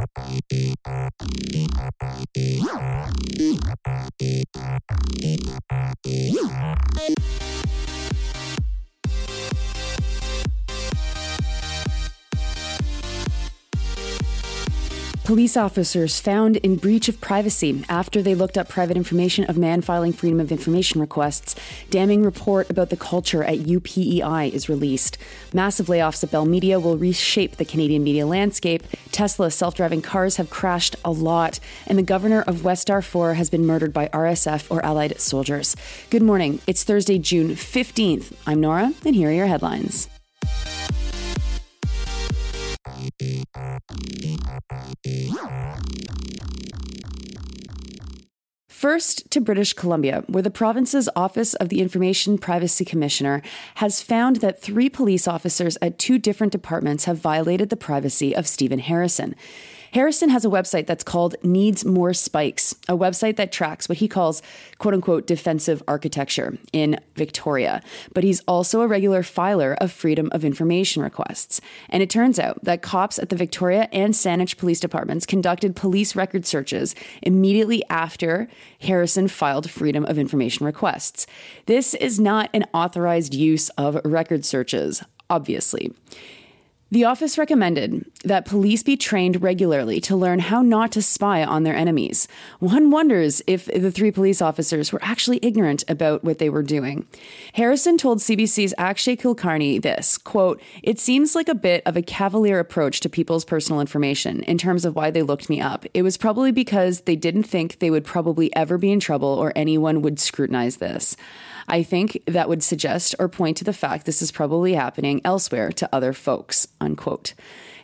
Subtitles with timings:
[0.00, 0.44] Thank
[7.66, 7.79] you.
[15.30, 19.80] Police officers found in breach of privacy after they looked up private information of man
[19.80, 21.54] filing Freedom of Information requests.
[21.88, 25.18] Damning report about the culture at UPEI is released.
[25.52, 28.82] Massive layoffs at Bell Media will reshape the Canadian media landscape.
[29.12, 31.60] Tesla self driving cars have crashed a lot.
[31.86, 35.76] And the governor of West Darfur has been murdered by RSF or allied soldiers.
[36.10, 36.58] Good morning.
[36.66, 38.32] It's Thursday, June 15th.
[38.48, 40.09] I'm Nora, and here are your headlines.
[48.68, 53.42] First to British Columbia, where the province's Office of the Information Privacy Commissioner
[53.74, 58.48] has found that three police officers at two different departments have violated the privacy of
[58.48, 59.34] Stephen Harrison.
[59.92, 64.08] Harrison has a website that's called Needs More Spikes, a website that tracks what he
[64.08, 64.42] calls
[64.78, 67.82] quote unquote defensive architecture in Victoria.
[68.14, 71.60] But he's also a regular filer of Freedom of Information requests.
[71.88, 76.14] And it turns out that cops at the Victoria and Saanich police departments conducted police
[76.14, 78.48] record searches immediately after
[78.80, 81.26] Harrison filed Freedom of Information requests.
[81.66, 85.92] This is not an authorized use of record searches, obviously.
[86.92, 91.62] The office recommended that police be trained regularly to learn how not to spy on
[91.62, 92.26] their enemies.
[92.58, 97.06] One wonders if the three police officers were actually ignorant about what they were doing.
[97.52, 102.58] Harrison told CBC's Akshay Kulkarni this, quote, "It seems like a bit of a cavalier
[102.58, 105.86] approach to people's personal information in terms of why they looked me up.
[105.94, 109.52] It was probably because they didn't think they would probably ever be in trouble or
[109.54, 111.16] anyone would scrutinize this."
[111.70, 115.70] I think that would suggest or point to the fact this is probably happening elsewhere
[115.72, 117.34] to other folks, unquote.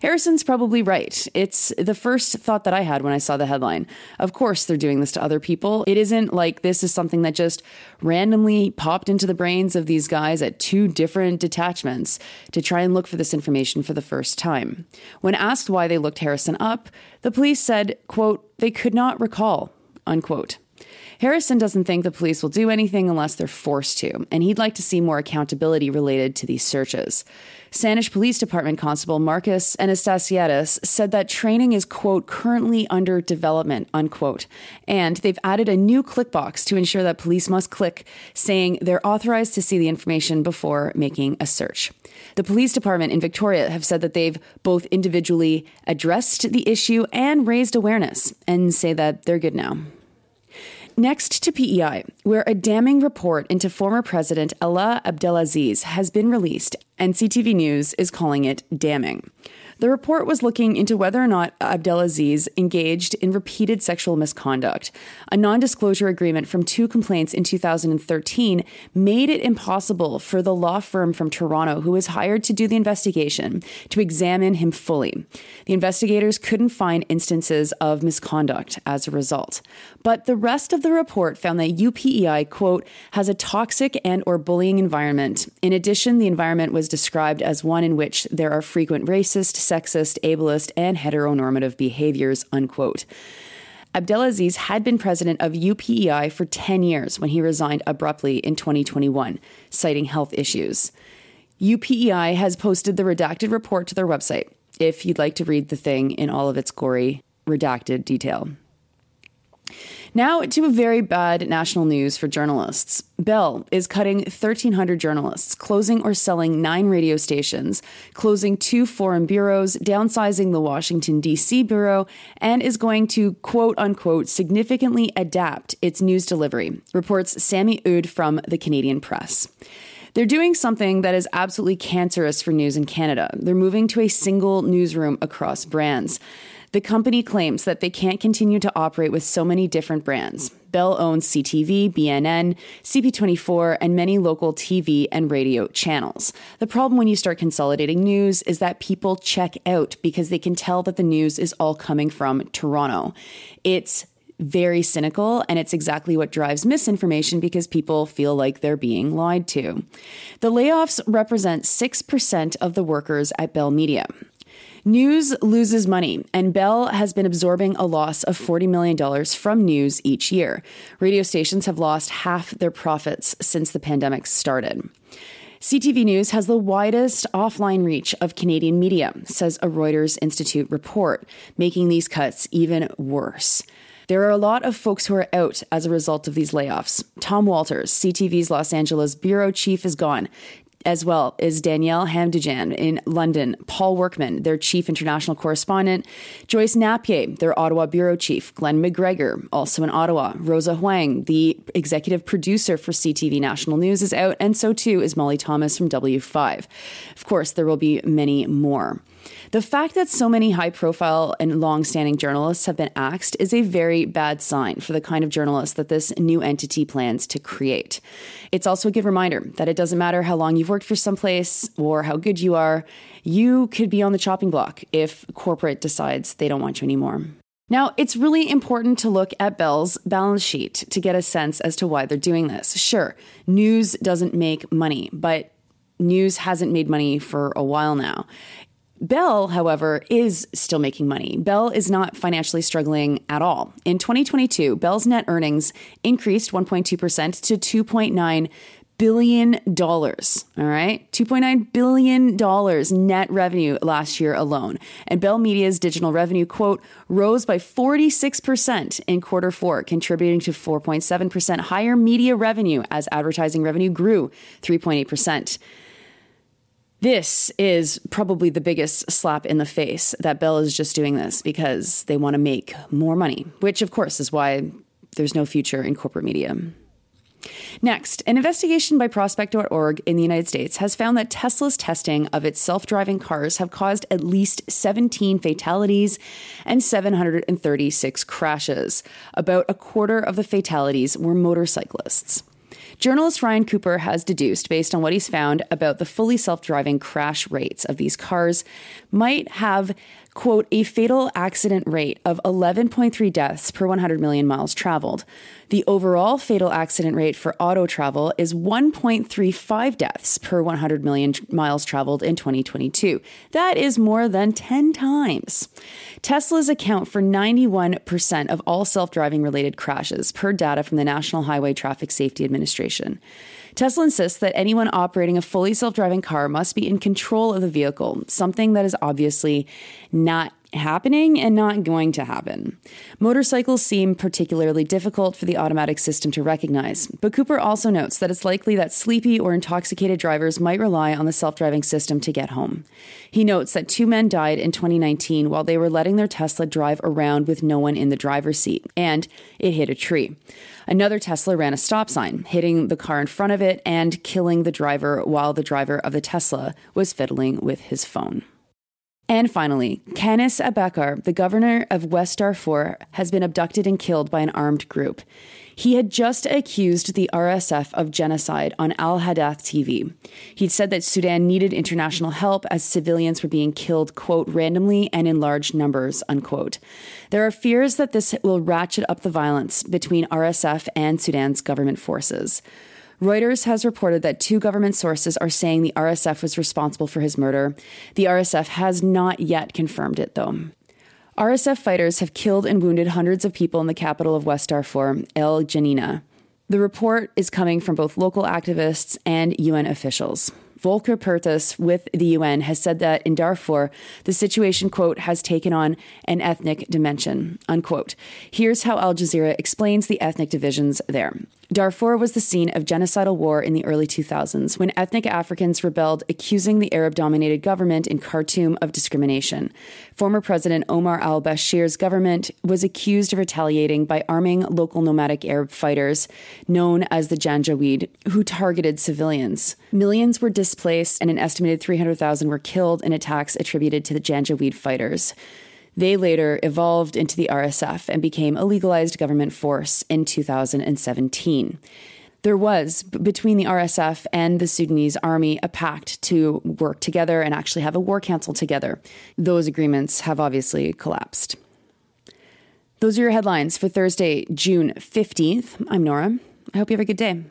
[0.03, 1.27] Harrison's probably right.
[1.35, 3.87] It's the first thought that I had when I saw the headline.
[4.19, 5.85] Of course, they're doing this to other people.
[5.87, 7.63] It isn't like this is something that just
[8.03, 12.19] randomly popped into the brains of these guys at two different detachments
[12.53, 14.87] to try and look for this information for the first time.
[15.21, 16.91] When asked why they looked Harrison up,
[17.23, 19.73] the police said, quote, they could not recall,
[20.07, 20.59] unquote.
[21.21, 24.75] Harrison doesn't think the police will do anything unless they're forced to, and he'd like
[24.75, 27.25] to see more accountability related to these searches.
[27.71, 34.47] Saanich Police Department Constable Marcus Anastasiadis said that training is, quote, currently under development, unquote.
[34.87, 39.07] And they've added a new click box to ensure that police must click saying they're
[39.07, 41.93] authorized to see the information before making a search.
[42.37, 47.47] The police department in Victoria have said that they've both individually addressed the issue and
[47.47, 49.77] raised awareness and say that they're good now.
[50.99, 56.75] Next to PEI, where a damning report into former President Alaa Abdelaziz has been released,
[56.97, 59.31] and CTV News is calling it damning.
[59.79, 64.91] The report was looking into whether or not Abdelaziz engaged in repeated sexual misconduct.
[65.31, 70.81] A non disclosure agreement from two complaints in 2013 made it impossible for the law
[70.81, 75.27] firm from Toronto, who was hired to do the investigation, to examine him fully.
[75.67, 79.61] The investigators couldn't find instances of misconduct as a result.
[80.03, 84.39] But the rest of the report found that UPEI, quote, has a toxic and or
[84.39, 85.53] bullying environment.
[85.61, 90.19] In addition, the environment was described as one in which there are frequent racist, sexist,
[90.23, 93.05] ableist, and heteronormative behaviors, unquote.
[93.95, 99.41] Abdelaziz had been president of UPEI for 10 years when he resigned abruptly in 2021,
[99.71, 100.93] citing health issues.
[101.61, 105.77] UPEI has posted the redacted report to their website if you'd like to read the
[105.77, 108.49] thing in all of its gory, redacted detail.
[110.17, 113.03] Now to a very bad national news for journalists.
[113.19, 117.83] Bell is cutting 1,300 journalists, closing or selling nine radio stations,
[118.15, 121.65] closing two foreign bureaus, downsizing the Washington, D.C.
[121.65, 122.07] bureau,
[122.39, 128.41] and is going to quote unquote significantly adapt its news delivery, reports Sammy Hudes from
[128.49, 129.49] the Canadian Press.
[130.17, 133.29] They're doing something that is absolutely cancerous for news in Canada.
[133.35, 136.21] They're moving to a single newsroom across brands.
[136.73, 140.49] The company claims that they can't continue to operate with so many different brands.
[140.73, 146.33] Bell owns CTV, BNN, CP24, and many local TV and radio channels.
[146.61, 150.55] The problem when you start consolidating news is that people check out because they can
[150.55, 153.13] tell that the news is all coming from Toronto.
[153.65, 154.07] It's
[154.39, 159.49] very cynical, and it's exactly what drives misinformation because people feel like they're being lied
[159.49, 159.83] to.
[160.41, 164.07] The layoffs represent 6% of the workers at Bell Media.
[164.85, 170.01] News loses money, and Bell has been absorbing a loss of $40 million from news
[170.05, 170.63] each year.
[171.01, 174.89] Radio stations have lost half their profits since the pandemic started.
[175.59, 181.29] CTV News has the widest offline reach of Canadian media, says a Reuters Institute report,
[181.59, 183.65] making these cuts even worse.
[184.09, 187.03] There are a lot of folks who are out as a result of these layoffs.
[187.19, 190.29] Tom Walters, CTV's Los Angeles bureau chief, is gone
[190.87, 196.07] as well as Daniele Hamamdjian in London, Paul Workman, their chief international correspondent,
[196.47, 202.25] Joyce Napier, their Ottawa bureau chief, Glen McGregor, also in Ottawa, Rosa Huang, the executive
[202.25, 206.67] producer for CTV National News, is out, and so too is Molly Thomas from W5.
[207.17, 209.03] Of course, there will be many more.
[209.51, 213.55] The fact that so many high profile and long standing journalists have been axed is
[213.55, 217.39] a very bad sign for the kind of journalists that this new entity plans to
[217.39, 218.01] create.
[218.53, 221.71] It's also a good reminder that it doesn't matter how long you've worked for someplace
[221.77, 222.85] or how good you are,
[223.23, 227.23] you could be on the chopping block if corporate decides they don't want you anymore.
[227.69, 231.75] Now, it's really important to look at Bell's balance sheet to get a sense as
[231.77, 232.77] to why they're doing this.
[232.77, 235.51] Sure, news doesn't make money, but
[235.99, 238.27] news hasn't made money for a while now.
[239.01, 241.37] Bell, however, is still making money.
[241.39, 243.75] Bell is not financially struggling at all.
[243.85, 245.73] In 2022, Bell's net earnings
[246.03, 248.49] increased 1.2% to 2.9
[248.99, 250.45] billion dollars.
[250.57, 251.11] All right.
[251.13, 254.79] $2.9 billion net revenue last year alone.
[255.07, 261.61] And Bell Media's digital revenue, quote, rose by 46% in quarter four, contributing to 4.7%
[261.61, 264.31] higher media revenue as advertising revenue grew
[264.63, 265.59] 3.8%.
[267.07, 271.41] This is probably the biggest slap in the face that Bell is just doing this
[271.41, 274.73] because they want to make more money, which, of course, is why
[275.15, 276.57] there's no future in corporate media.
[277.81, 282.45] Next, an investigation by Prospect.org in the United States has found that Tesla's testing of
[282.45, 286.19] its self driving cars have caused at least 17 fatalities
[286.65, 289.05] and 736 crashes.
[289.35, 292.43] About a quarter of the fatalities were motorcyclists.
[292.99, 296.99] Journalist Ryan Cooper has deduced, based on what he's found about the fully self driving
[296.99, 298.65] crash rates of these cars,
[299.11, 299.95] might have
[300.37, 305.25] quote, a fatal accident rate of 11.3 deaths per 100 million miles traveled.
[305.71, 311.85] The overall fatal accident rate for auto travel is 1.35 deaths per 100 million miles
[311.85, 313.21] traveled in 2022.
[313.51, 315.69] That is more than 10 times.
[316.21, 321.43] Teslas account for 91% of all self driving related crashes, per data from the National
[321.45, 323.19] Highway Traffic Safety Administration.
[323.77, 327.61] Tesla insists that anyone operating a fully self driving car must be in control of
[327.61, 329.67] the vehicle, something that is obviously
[330.11, 332.79] not happening and not going to happen.
[333.19, 338.31] Motorcycles seem particularly difficult for the automatic system to recognize, but Cooper also notes that
[338.31, 342.33] it's likely that sleepy or intoxicated drivers might rely on the self driving system to
[342.33, 342.85] get home.
[343.31, 347.01] He notes that two men died in 2019 while they were letting their Tesla drive
[347.03, 349.27] around with no one in the driver's seat, and
[349.59, 350.37] it hit a tree.
[350.87, 354.63] Another Tesla ran a stop sign, hitting the car in front of it and killing
[354.63, 358.45] the driver while the driver of the Tesla was fiddling with his phone.
[359.29, 364.41] And finally, Khamis Abakar, the governor of West Darfur, has been abducted and killed by
[364.41, 365.21] an armed group.
[365.75, 370.15] He had just accused the RSF of genocide on Al Hadath TV.
[370.55, 375.29] He'd said that Sudan needed international help as civilians were being killed, quote, randomly and
[375.29, 376.79] in large numbers, unquote.
[377.31, 381.99] There are fears that this will ratchet up the violence between RSF and Sudan's government
[381.99, 382.63] forces.
[383.21, 387.39] Reuters has reported that two government sources are saying the RSF was responsible for his
[387.39, 387.75] murder.
[388.15, 390.67] The RSF has not yet confirmed it, though.
[391.39, 395.23] RSF fighters have killed and wounded hundreds of people in the capital of West Darfur,
[395.35, 396.23] El Geneina.
[396.69, 400.51] The report is coming from both local activists and UN officials.
[400.79, 403.91] Volker Perthes with the UN has said that in Darfur,
[404.25, 408.15] the situation, quote, has taken on an ethnic dimension, unquote.
[408.51, 411.39] Here's how Al Jazeera explains the ethnic divisions there.
[411.73, 416.23] Darfur was the scene of genocidal war in the early 2000s when ethnic Africans rebelled,
[416.29, 419.73] accusing the Arab dominated government in Khartoum of discrimination.
[420.15, 425.71] Former President Omar al Bashir's government was accused of retaliating by arming local nomadic Arab
[425.71, 426.29] fighters,
[426.69, 429.75] known as the Janjaweed, who targeted civilians.
[429.91, 434.75] Millions were displaced, and an estimated 300,000 were killed in attacks attributed to the Janjaweed
[434.75, 435.35] fighters.
[435.97, 441.79] They later evolved into the RSF and became a legalized government force in 2017
[442.47, 447.53] there was between the RSF and the Sudanese army a pact to work together and
[447.53, 449.01] actually have a war council together.
[449.37, 451.57] Those agreements have obviously collapsed.
[453.01, 455.85] Those are your headlines for Thursday, June 15th.
[455.89, 456.39] I'm Nora.
[456.73, 457.43] I hope you have a good day.